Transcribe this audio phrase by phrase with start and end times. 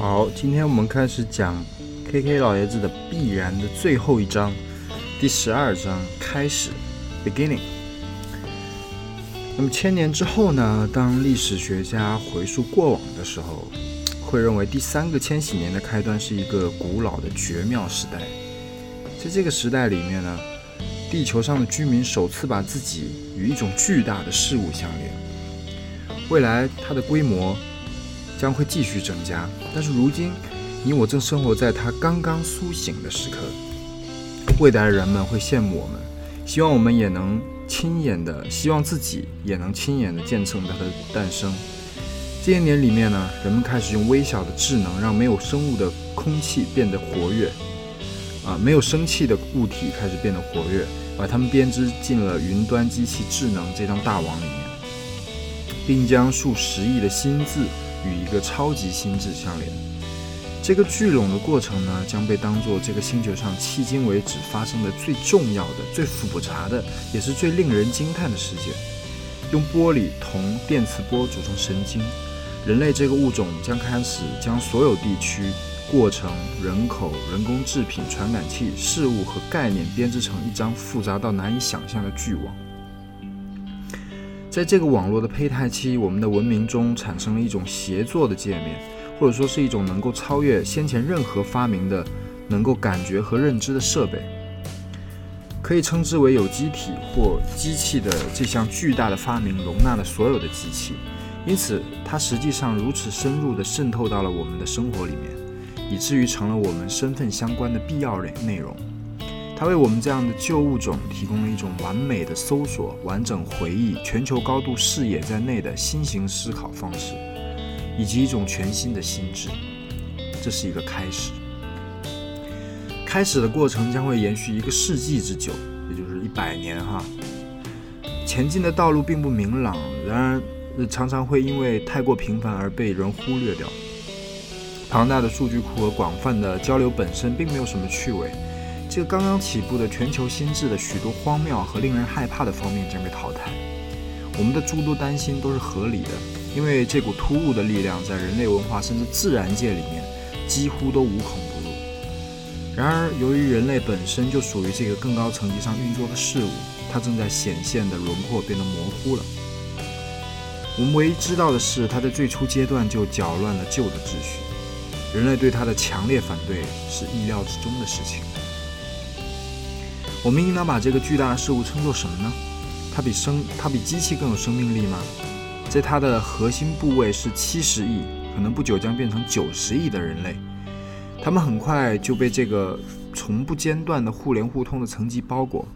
[0.00, 1.62] 好，今天我们开始讲
[2.10, 4.50] KK 老爷子的必然的最后一章，
[5.20, 6.70] 第十二章开始
[7.22, 7.60] ，beginning。
[9.58, 10.88] 那么千年之后呢？
[10.90, 13.70] 当历史学家回溯过往的时候，
[14.22, 18.22] 会认为第三个千禧年的开端是一个古老的绝妙时代。
[19.22, 20.38] 在这个时代里面呢，
[21.10, 25.12] 地球上的居民首次把自己与一种巨大的事物相连。
[26.30, 27.54] 未来它的规模
[28.40, 30.32] 将会继续增加，但是如今
[30.82, 33.36] 你我正生活在它刚刚苏醒的时刻。
[34.58, 36.00] 未来的人们会羡慕我们，
[36.46, 41.52] 希望我们也能亲眼的，希望自己也能亲眼的见证它的诞生。
[42.42, 47.50] 这些年里面呢，人们开始用微小的智能让没有生物的空气变得活跃，
[48.46, 50.86] 啊，没有生气的物体开始变得活跃，
[51.18, 54.64] 把它们编织进了云端机器智能这张大网里面，
[55.86, 57.66] 并将数十亿的心智
[58.04, 59.70] 与一个超级心智相连。
[60.62, 66.84] 这个聚拢的过程呢，将被当作这个星球上迄今为止发生的最重要的、最复杂的，
[67.14, 68.66] 也是最令人惊叹的事件。
[69.52, 72.02] 用玻璃、铜、电磁波组成神经。
[72.66, 75.50] 人类这个物种将开始将所有地区、
[75.90, 76.30] 过程、
[76.62, 82.54] 人口、人工制品、传感器、事物和概念编织成一张复杂到难以想象的巨网。
[84.50, 88.80] 在这个网络的胚胎期，我们的文明中产生了一种协作的界面，
[89.16, 92.04] 或者说是一种能够超越先前任何发明的、
[92.48, 94.20] 能够感觉和认知的设备，
[95.62, 100.94] 可以称之为有机体或机器的这项巨大的发明，容纳了所有的机器。
[101.46, 105.30] 因此，它实际上如此深入地渗透到了我们的生活里面，
[105.88, 108.76] 以至于成了我们身份相关的必要内内容。
[109.60, 117.12] 它为我们这样的旧物种提供了一种完美的搜索、完整回忆、全球高度视野在内的新型思考方式，
[117.98, 119.50] 以及一种全新的心智。
[120.40, 121.32] 这是一个开始。
[123.04, 125.52] 开始的过程将会延续一个世纪之久，
[125.90, 127.04] 也就是一百年哈。
[128.26, 129.76] 前进的道路并不明朗，
[130.08, 130.42] 然而。
[130.88, 133.68] 常常会因为太过频繁而被人忽略掉。
[134.88, 138.30] 庞大的数据库和广泛的交流本身并没有什么趣味。
[138.90, 143.52] 这个刚刚起步的全球心智的许多荒谬和令人害怕的方面将被淘汰。
[144.36, 146.10] 我们的诸多担心都是合理的，
[146.56, 150.02] 因为这股突兀的力量在人类文化甚至自然界里面
[150.48, 151.72] 几乎都无孔不入。
[152.74, 156.50] 然而，由于人类本身就属于这个更高层级上运作的事物，
[156.92, 159.22] 它正在显现的轮廓变得模糊了。
[160.76, 164.40] 我们唯一知道的是，它在最初阶段就搅乱了旧的秩序。
[165.14, 168.22] 人类对它的强烈反对是意料之中的事情。
[170.22, 172.30] 我们应当把这个巨大的事物称作什么呢？
[172.94, 174.98] 它比生，它比机器更有生命力吗？
[175.70, 178.02] 在它的核心部位是七十亿，
[178.34, 180.36] 可能不久将变成九十亿的人类。
[181.22, 182.78] 他们很快就被这个
[183.14, 185.66] 从不间断的互联互通的层级包裹，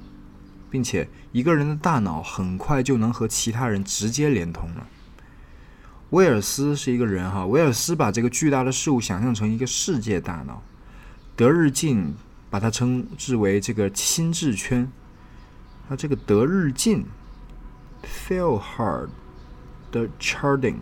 [0.70, 4.86] 并且一个人的大脑很快就能和其他人直接连通了。
[6.10, 10.62] 威尔斯是一个人哈，威尔斯把这个巨大的事物想象成一个世界大脑。
[11.34, 12.14] 德日进
[12.54, 14.88] 把它称之为这个心智圈。
[15.88, 17.04] 它这个德日进
[18.00, 19.08] f e e l hard
[19.90, 20.76] 的 charting，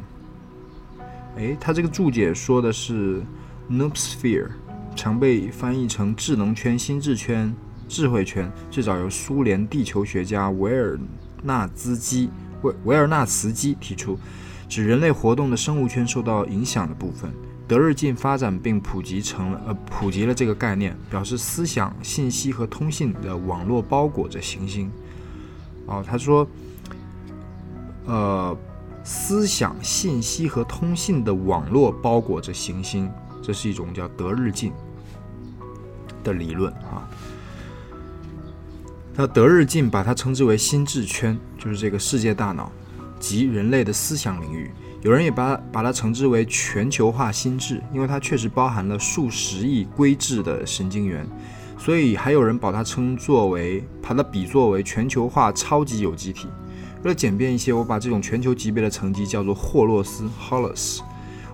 [1.34, 3.22] 哎，它这个注解说的是
[3.70, 4.50] nosphere，
[4.94, 7.50] 常被翻译成智能圈、心智圈、
[7.88, 11.00] 智慧圈，最早由苏联地球学家维尔
[11.42, 12.28] 纳兹基
[12.60, 14.18] 维维尔纳茨基提出。
[14.68, 17.32] 指人类活动的生物圈受到影响的部分，
[17.72, 24.92] 德日进发展并普及成了呃普及了这个概念，表示思想、信息和通信的网络包裹着行星。
[25.86, 26.46] 哦，他说，
[28.04, 28.54] 呃，
[29.02, 33.10] 思想、信息和通信的网络包裹着行星，
[33.42, 34.70] 这是一种叫德日进
[36.22, 37.08] 的理论啊。
[39.14, 42.70] 那德日进把它称之为心智圈，就是这个世界大脑。
[43.18, 44.70] 及人类的思想领域，
[45.02, 51.26] 有人也把把它称之为全球化心智，因为它确实包含了数十亿规制的神经元，
[51.76, 56.46] 所以还有人把它称作为，把它比作为全球化超级有机体。
[57.02, 61.00] 为了简便一些，我把这种全球级别的层级叫做霍洛斯 （Holos）。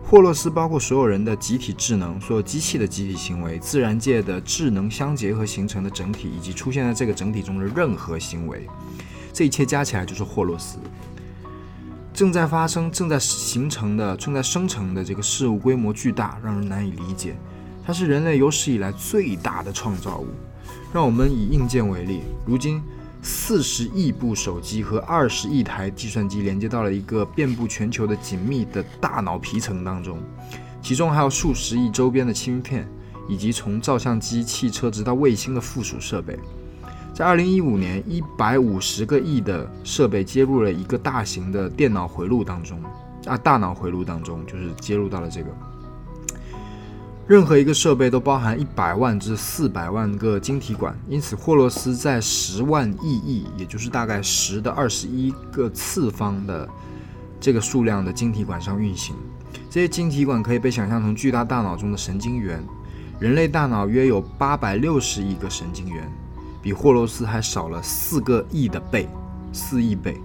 [0.04, 8.66] 霍洛斯包括所有人的集体智能，所有机器的集体行为，自然界的智能相结合形成的整体，以及出现在这个整体中的任何行为，
[9.32, 10.76] 这一切加起来就是霍洛斯。
[12.18, 17.36] 正在发生、正在形成的、正在生成的这个事物规模巨大，让人难以理解。
[17.86, 20.26] 它是人类有史以来最大的创造物。
[20.92, 22.82] 让我们以硬件为例，如今
[23.22, 30.18] 四十亿部手机和二十亿台计算机连接到了一个遍布全球的紧密的大脑皮层当中。
[30.82, 32.84] 其中还有数十亿周边的芯片，
[33.28, 36.36] 以及从照相机、汽车直到卫星的附属设备。
[37.18, 42.80] 在二零一五年，一百五十个亿的设备接入了一个大型的电脑回路当中，
[43.26, 45.48] 啊，大脑回路当中就是接入到了这个。
[47.26, 56.68] 任何一个设备都包含一百万至四百万个晶体管，因此霍洛斯在十万亿亿，也就是大概十的二十一个次方的
[57.40, 59.16] 这个数量的晶体管上运行。
[59.68, 62.64] 这些晶体管可以被想象成巨大大脑中的神经元。
[63.18, 66.08] 人类大脑约有八百六十亿个神经元，
[66.62, 69.08] 比霍洛斯还少了四个亿的倍，
[69.52, 70.20] 四亿倍。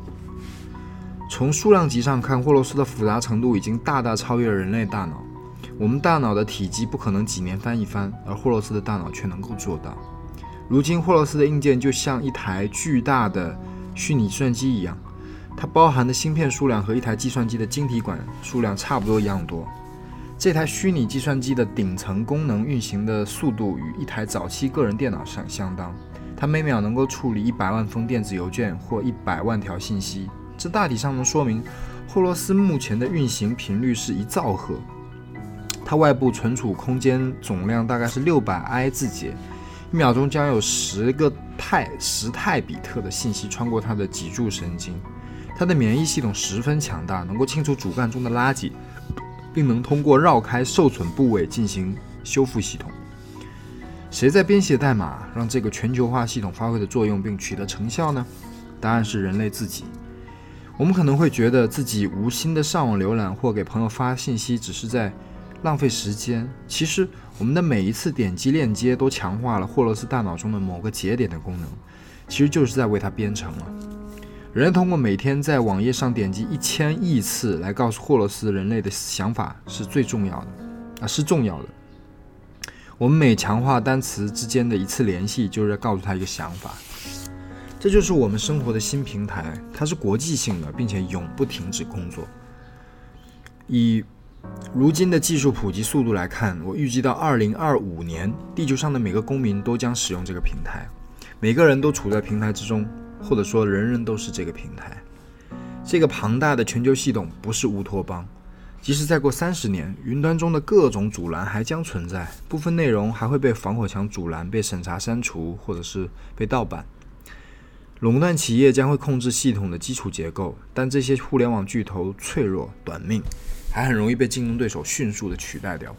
[1.30, 5.24] 从数量级上看，霍洛斯的复杂程度已经大大超越了人类大脑。
[5.80, 9.98] 我们大脑的体积不可能几年翻一番，而霍洛斯的大脑却能够做到。
[10.70, 13.58] 如今，霍洛斯的硬件就像一台巨大的
[13.96, 14.98] 虚拟计算机一样，
[15.58, 19.68] 它包含的芯片数量和一台计算机的晶体管数量差不多一样多。
[20.38, 25.94] 这台虚拟计算机的顶层功能运行的速度与一台早期个人电脑上相当，
[26.44, 30.30] 它每秒能够处理一百万封电子邮件或一百万条信息。
[30.58, 31.64] 这大体上能说明，
[32.06, 34.76] 霍洛斯目前的运行频率是一兆赫。
[35.86, 39.34] 它外部存储空间总量大概是六百 I 字节，
[39.94, 45.00] 一秒钟将有十个泰十泰比特的信息穿过它的脊柱神经。
[45.58, 48.74] 它的免疫系统十分强大，能够清除主干中的垃圾，
[49.54, 52.92] 并能通过绕开受损部位进行修复系统。
[54.14, 58.24] 谁在编写代码，让这个全球化系统发挥的作用并取得成效呢？
[58.80, 59.86] 答案是人类自己。
[60.78, 65.12] 我们可能会觉得自己无心的上网浏览或给朋友发信息，只是在。
[65.64, 66.46] 浪费时间。
[66.68, 67.08] 其实，
[67.38, 71.70] 我们的每一次点击链接都强化了霍洛斯大脑中的某个节点的功能，
[72.28, 73.66] 其实就是在为它编程了。
[74.52, 80.48] 人类通过每天在网页上点击一千亿次来告诉霍洛斯人类的想法是最重要的
[81.06, 81.70] 啊，是重要的。
[82.98, 86.72] 我们每强化单词之间的一次联系，就是在告诉他一个想法。
[87.80, 92.26] 这就是我们生活的新平台，它是国际性的，并且永不停止工作。
[93.68, 94.04] 以
[94.74, 100.88] 如今的技术普及速度来看，我预计到二零二五年，地球上的每个公民都将使用这个平台，
[101.40, 102.88] 每个人都处在平台之中，
[103.22, 104.98] 或者说人人都是这个平台。
[105.84, 108.26] 这个庞大的全球系统不是乌托邦，
[108.84, 116.86] 即使再过三十年，云端中的各种阻拦还将存在，部分内容还会被防火墙阻拦、被审查删除，或者是被盗版。
[118.02, 123.24] 垄断企业将会控制系统的基础结构，但这些互联网巨头脆弱、短命。
[123.72, 125.96] 还很容易被竞争对手迅速的取代掉。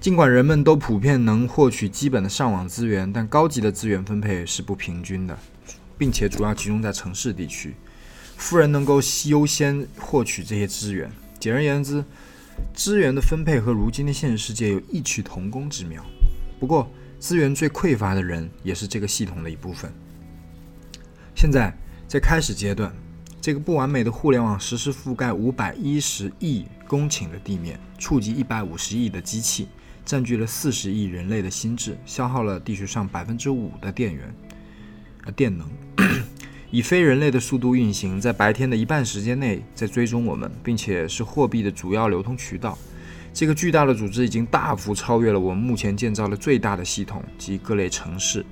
[0.00, 5.38] 尽管人们都普遍能获取基本的上网资源，但高级的资源分配是不平均的，
[5.98, 7.74] 并且主要集中在城市地区。
[8.38, 11.12] 富人能够优先获取这些资源。
[11.42, 12.04] 简而言之，
[12.72, 16.00] 资源的分配和如今的现实世界有异曲同工之妙。
[16.60, 19.92] 不过，资源最匮乏的人也是这个系统的一部分。
[21.34, 22.94] 现在在开始阶段。
[23.40, 29.66] 这个不完美的互联网实时覆盖五百一十亿公顷的地面，触及一百五十亿的机器，
[30.04, 34.32] 占据了四十亿人类的心智，消耗了地球上百分之五的电源，
[35.24, 35.68] 呃，电能，
[36.72, 42.78] 以非人类的速度运行，在白天的一半时间内在追踪我们，并且是货币的主要流通渠道。
[43.34, 48.42] 这个巨大的组织已经大幅超越了我们目前建造的最大的系统及各类城市。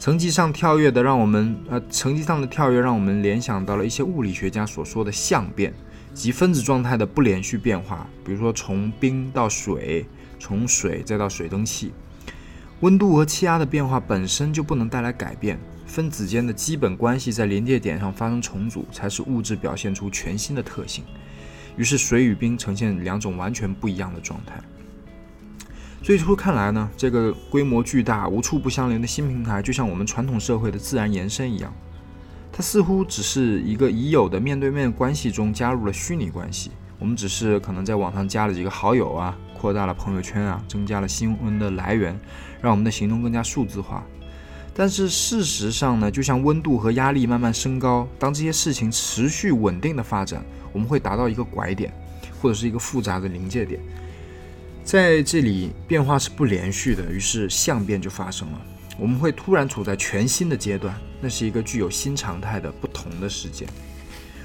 [0.00, 5.72] 层级上跳跃的，让我们呃，层级上的跳跃让我们联想到了一些物理学家所说的相变，
[6.12, 8.04] 即分子状态的不连续变化。
[8.24, 10.04] 比如说，从冰到水，
[10.40, 11.92] 从水再到水蒸气，
[12.80, 15.56] 温度和气压的变化本身就不能带来改变。
[15.88, 21.02] 分子间的基本关系在临界点上发生重组，才是物质表现出全新的特性。
[21.76, 24.60] 于是，水与冰呈现两种完全不一样的状态。
[26.02, 31.72] 最初看来呢，这个规模巨大、无处不相连的新平台，就像我们传统社会的自然延伸一样。
[32.52, 36.70] 它似乎只是一个已有的面对面关系中加入了虚拟关系。
[36.98, 42.18] 我们只是可能在网上加了几个好友啊，扩大了朋友圈啊，增加了新闻的来源，
[42.60, 44.04] 让我们的行动更加数字化。
[44.78, 50.40] 但是事实上呢，就像温度和压力慢慢升高，当这些事情持续稳定的发展，
[50.72, 51.92] 我们会达到一个拐点，
[52.40, 53.80] 或者是一个复杂的临界点。
[54.84, 58.60] 在这里，变化是不连续的，于是相变就发生了。
[58.96, 63.66] 我们会突然处在全新的阶段，那是一个具有新常态的不同的世界。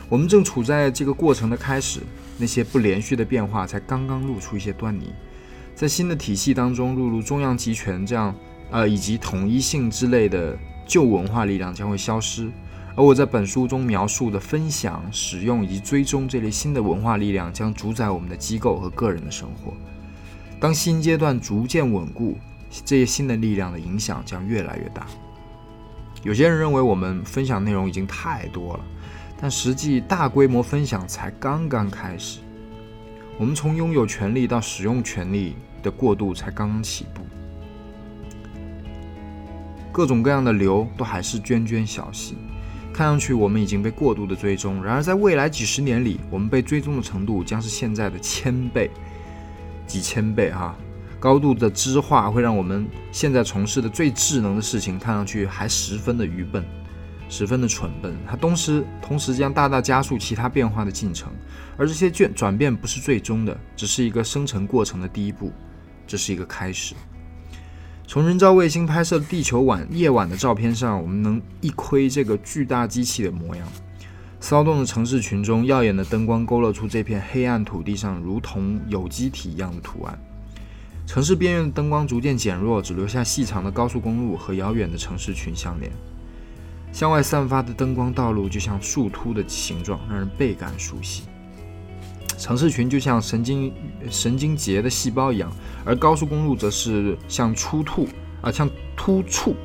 [0.09, 1.99] 我们正处在这个过程的开始，
[2.39, 5.13] 那些不连续的变化才刚刚露出一些端倪。
[5.75, 8.35] 在新的体系当中，入入中央集权这样，
[8.73, 12.49] 呃，以及统一性之类的旧文化力量将会消失，
[12.95, 19.73] 而我在本书中描述的分享、使用以及追踪这类新的文化力量，将主宰我们的机构和个人的生活。
[20.59, 22.35] 当新阶段逐渐稳固，
[22.83, 25.05] 这些新的力量的影响将越来越大。
[26.23, 28.85] 有些人认为我们分享内容已经太多了，
[29.39, 32.39] 但实际大规模分享才刚刚开始。
[33.37, 37.21] 我们从拥有权利到使用权利的过渡才刚刚起步。
[39.93, 42.35] 各种各样的流都还是涓涓小溪，
[42.91, 44.83] 看上去我们已经被过度的追踪。
[44.83, 48.89] 然而，在未来几十年里，我们被追踪的程度将是现在的千倍、
[49.85, 50.75] 几千倍哈。
[51.19, 56.65] 高度的知化会让我们现在从事的最智能的事情看上去还十分的愚笨，
[57.29, 58.13] 十分的蠢笨。
[58.27, 61.31] 它同时同时将大大加速其他变化的进程，
[61.77, 65.53] 而这些转转变不是最终的，只是一个生成过程的第一步，
[66.07, 66.95] 这是一个开始。
[68.05, 73.67] 从人造卫星拍摄地球晚夜晚的照片上，我们能一窥这个巨大机器的模样。
[74.39, 80.19] 骚动的城市群中，耀眼的灯光勾勒出这片黑暗土地上如同有机体一样的图案。
[81.07, 85.91] 城市边缘的灯光逐渐减弱，只留下细长的高速公路和遥远的城市群相连。
[86.91, 91.23] 向外散发的灯光道路就像树突的形状，让人倍感熟悉。
[92.43, 93.73] 城市群就像神经
[94.11, 95.49] 神经节的细胞一样，
[95.85, 98.05] 而高速公路则是像突突
[98.41, 99.55] 啊，像突触，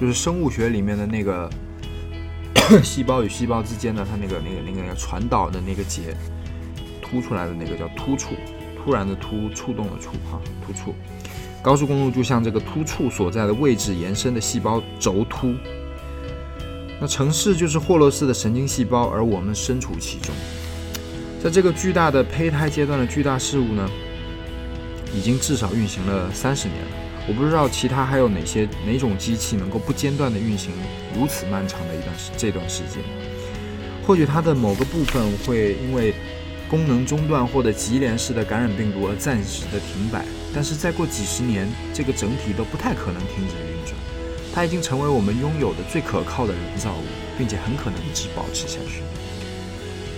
[0.00, 1.50] 就是生物学里面的那个
[2.82, 6.16] 细胞与细胞之间的它那个那个那个传导的那个结
[7.02, 8.34] 突出来的那个叫突触。
[8.82, 10.94] 突然的突触动的触哈突触，
[11.62, 15.52] 高速公路就像这个突触所在的位置延伸的细胞轴突。
[16.98, 20.34] 那城市就是霍洛斯的神经细胞，而我们身处其中。
[21.42, 23.88] 在这个巨大的胚胎阶段的巨大事物呢，
[25.14, 26.90] 已经至少运行了三十年了。
[27.28, 30.72] 我不知道其他还有哪些哪种机器能够不间断的运行
[31.14, 33.02] 如此漫长的一段时这段时间。
[34.06, 36.14] 或许它的某个部分会因为。
[36.70, 40.22] 功能中断或者级联式的感染病毒而暂时的停摆，
[40.54, 43.96] 但是再过几十年，这个整体都不太可能停止运转。
[44.54, 47.04] 它已经成为我们拥有的最可靠的人造物，
[47.38, 49.00] 并且很可能一直保持下去。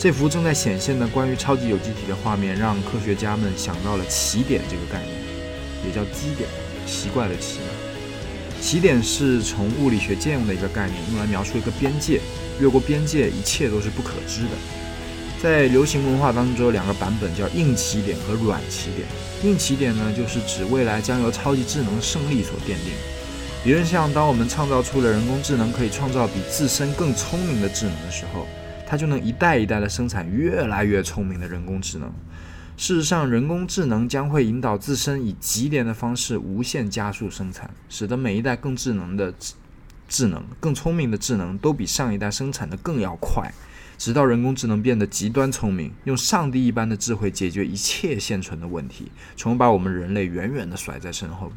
[0.00, 5.14] 这幅正在显现的关于超级有机体的画面，让科学家们想到了起点这个概念，
[5.84, 6.48] 也叫基点，
[6.86, 7.58] 奇怪的奇。
[8.62, 12.18] 起点是从物理学借用的一个概念，用来描述一个边界，
[12.58, 14.48] 越过边界，一切都是不可知的。
[15.42, 19.06] 在流行文化当中，有两个版本，叫硬起点和软起点。
[19.42, 22.94] 硬起点呢，就是指未来将由超级智能胜利所奠定。
[23.66, 28.46] 理论上，当我们创造出了人工智能可以创造比自身更聪明的智能的时候，
[28.90, 32.12] 它就能一代一代的生产越来越聪明的人工智能。
[32.76, 39.32] 事实上，人工智能将会引导自身以极点的方式无限加速生产，使得每一代更智能的
[40.08, 43.54] 智能、更聪明的智能都比上一代生产的更要快。
[43.96, 51.52] 直到人工智能变得极端聪明，用上帝一般的智慧解决一切现存的问题，从而把我们人类远远地甩在身后。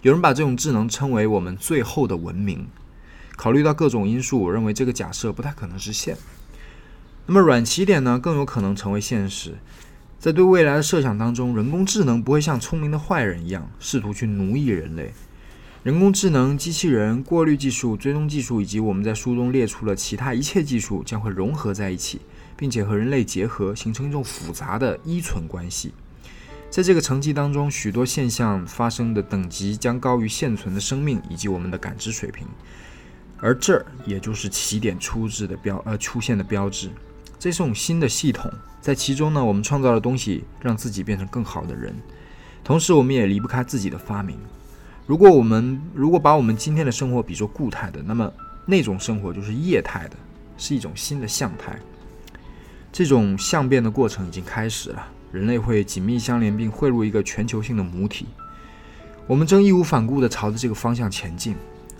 [0.00, 2.66] 有人把这种智能称为我们最后的文明。
[3.36, 6.16] 考虑到各种因素，我认为这个假设不太可能实现。
[7.26, 8.18] 那么软起点呢？
[8.18, 9.56] 更有可能成为现实。
[10.18, 15.12] 在对未来的设想当中，人工智能不会像聪明的坏人一样试图去奴役人类。
[15.82, 22.22] 人工智能、机器人、过滤技术、追踪技术，以及我们在书中列出了其他一切技术，将会融合在一起，
[22.56, 25.92] 并且和人类结合，形成一种复杂的依存关系。
[26.70, 32.48] 在这个层级当中，许多现象发生的等级将高于现存的生命以及我们的感知水平，
[33.40, 36.90] 而这儿也就是起点出质的标呃出现的标志。
[37.38, 38.50] 这是种新的系统，
[38.80, 41.94] 在其中呢，我们创造了东西，让自己变成更好的人，
[42.64, 44.38] 同时我们也离不开自己的发明。
[45.06, 48.32] 如果我们如果把我们今天的生活比作固态的，那么
[48.64, 50.16] 那种生活就是液态的，
[50.56, 51.78] 是一种新的相态。
[52.90, 58.26] 这种相变的过程已经开始了，人类会紧密相连并汇入一个全球性的母体。
[59.26, 61.54] 我们正义无反顾地朝着这个方向前进。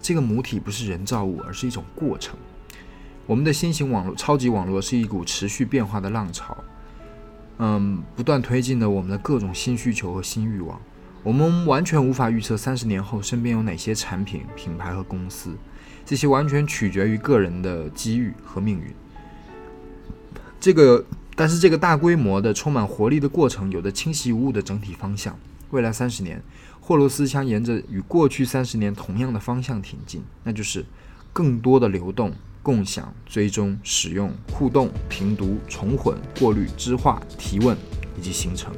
[0.07, 2.39] 这个母体不是人造物，而是一种过程。
[3.27, 6.57] 我们的新型网络、超级网络是一股持续变化的浪潮，
[7.59, 10.81] 嗯，不断推进的我们的各种新需求和新欲望。
[11.25, 15.57] 我们完全无法预测三十年后身边有哪些产品、品牌和公司，
[16.05, 18.95] 这些完全取决于个人的机遇和命运。
[20.61, 25.37] 这个，但是这个大规模的、充满活力的过程有着清晰无误的整体方向。
[25.71, 26.43] 未来三十年，
[26.81, 30.85] 霍罗斯将沿着与过去三十年同样的方向挺进，那就是
[31.33, 32.33] 更多的流动、
[32.63, 37.77] 共享、追踪、使用、互动、评读、重混、过滤、知化、提问
[38.19, 38.73] 以及形成。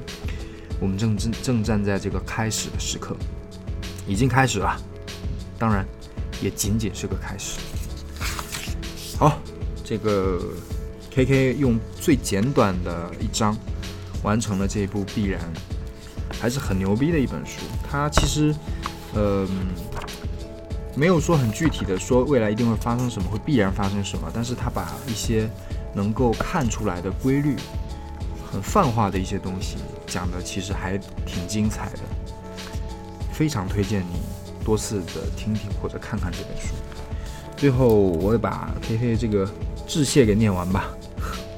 [0.80, 3.16] 我们正正正站在这个开始的时刻，
[4.07, 4.80] 已经开始了，
[5.59, 5.87] 当然，
[6.40, 7.59] 也仅仅是个开始。
[9.18, 9.38] 好，
[9.85, 10.40] 这个
[11.11, 13.57] K K 用最简短的一章
[14.23, 15.40] 完成了这一部必然，
[16.40, 17.61] 还是很牛逼的一本书。
[17.90, 18.54] 它其实，
[19.14, 19.47] 呃，
[20.95, 25.49] 没有说很具体的说未来一定会发生什么，会必然发生什么，但是它把一些
[25.95, 27.57] 能够看出来的规律，
[28.50, 29.76] 很泛化的一些东西
[30.07, 32.00] 讲的其实还挺精彩的，
[33.33, 34.21] 非常推荐你
[34.64, 36.75] 多次的听听或者看看这本书。
[37.57, 39.49] 最后，我也把 K K 这个
[39.87, 40.90] 致谢给念完吧。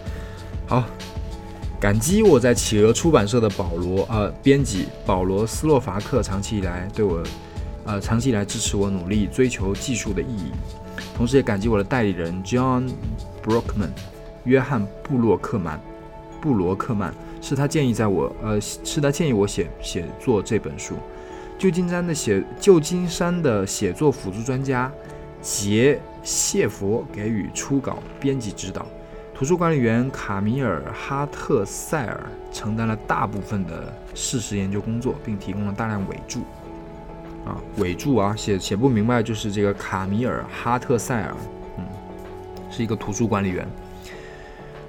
[0.66, 0.84] 好，
[1.80, 7.22] 感激我在企鹅出版社的保罗呃编辑保罗斯洛伐克长期以来对我
[7.87, 10.52] 呃长期以来支持我努力追求技术的意义，
[11.16, 12.90] 同时也感激我的代理人 John
[13.42, 13.88] Brookman
[14.44, 15.80] 约翰布洛克曼
[16.38, 20.96] 布罗克曼是他建议在我呃是他建议我写写作这本书。
[21.58, 24.92] 旧金山的写旧金山的写作辅助专家。
[25.42, 28.87] 杰谢佛给予初稿编辑指导，
[29.40, 36.40] 图书管理员卡米尔哈特塞尔承担了大部分的事实研究工作，并提供了大量尾注。
[37.47, 41.35] 啊，尾注啊，写写不明白就是这个卡米尔哈特塞尔，
[41.78, 41.85] 嗯，
[42.70, 43.66] 是一个图书管理员。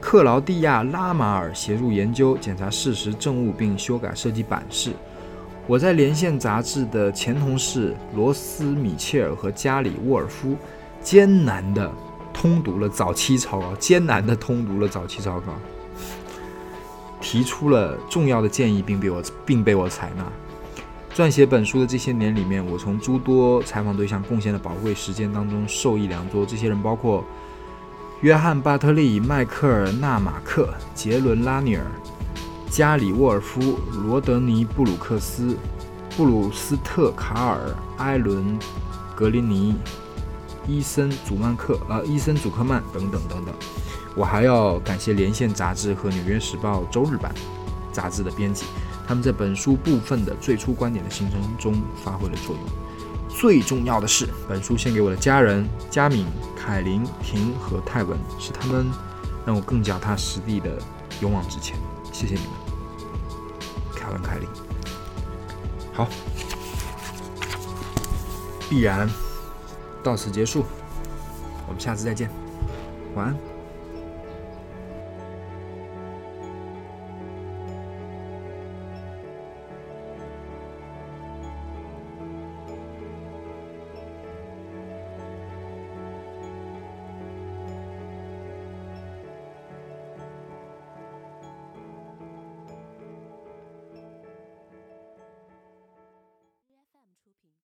[0.02, 4.92] 克劳蒂亚拉马尔协助研究、检查事实证物，并修改设计版式。
[5.66, 10.58] 我在连线杂志的前同事罗斯米切尔和加里沃尔夫
[11.02, 11.90] 艰难地
[12.34, 15.54] 通读了早期草稿，艰难地通读了早期草稿，
[17.20, 20.26] 提出了重要的建议，并被我并被我采纳。
[21.14, 26.46] 撰写本书的这些年里面，我从诸多采访对象贡献的宝贵时间当中受益良多。
[26.46, 27.24] 这些人包括
[28.22, 31.84] 约翰·巴特利、迈克尔·纳马克、杰伦·拉尼尔。
[32.70, 35.58] 加里沃尔夫、罗德尼·布鲁克斯、
[36.16, 37.60] 布鲁斯特·卡尔、
[37.98, 38.58] 埃伦·
[39.14, 39.76] 格林尼、
[40.68, 43.54] 伊森·祖曼克、呃，伊森·祖克曼等等等等。
[44.16, 47.34] 我还要感谢《连线》杂志和《纽约时报》周日版
[47.92, 48.66] 杂志的编辑，
[49.08, 52.64] 他们在本书部分的最初观点的形成中发挥了作用。
[53.30, 58.86] 最重要的是，本书献给我的家人佳敏、凯琳、婷和泰文，是他们
[59.46, 60.78] 让我更脚踏实地的
[61.22, 61.78] 勇往直前。
[62.12, 62.50] 谢谢你们，
[63.96, 64.48] 凯文·凯利。
[65.94, 66.10] 好，
[68.70, 69.10] 必然
[70.04, 70.66] 到此结束，
[71.68, 72.30] 我们下次再见，
[73.16, 73.51] 晚安。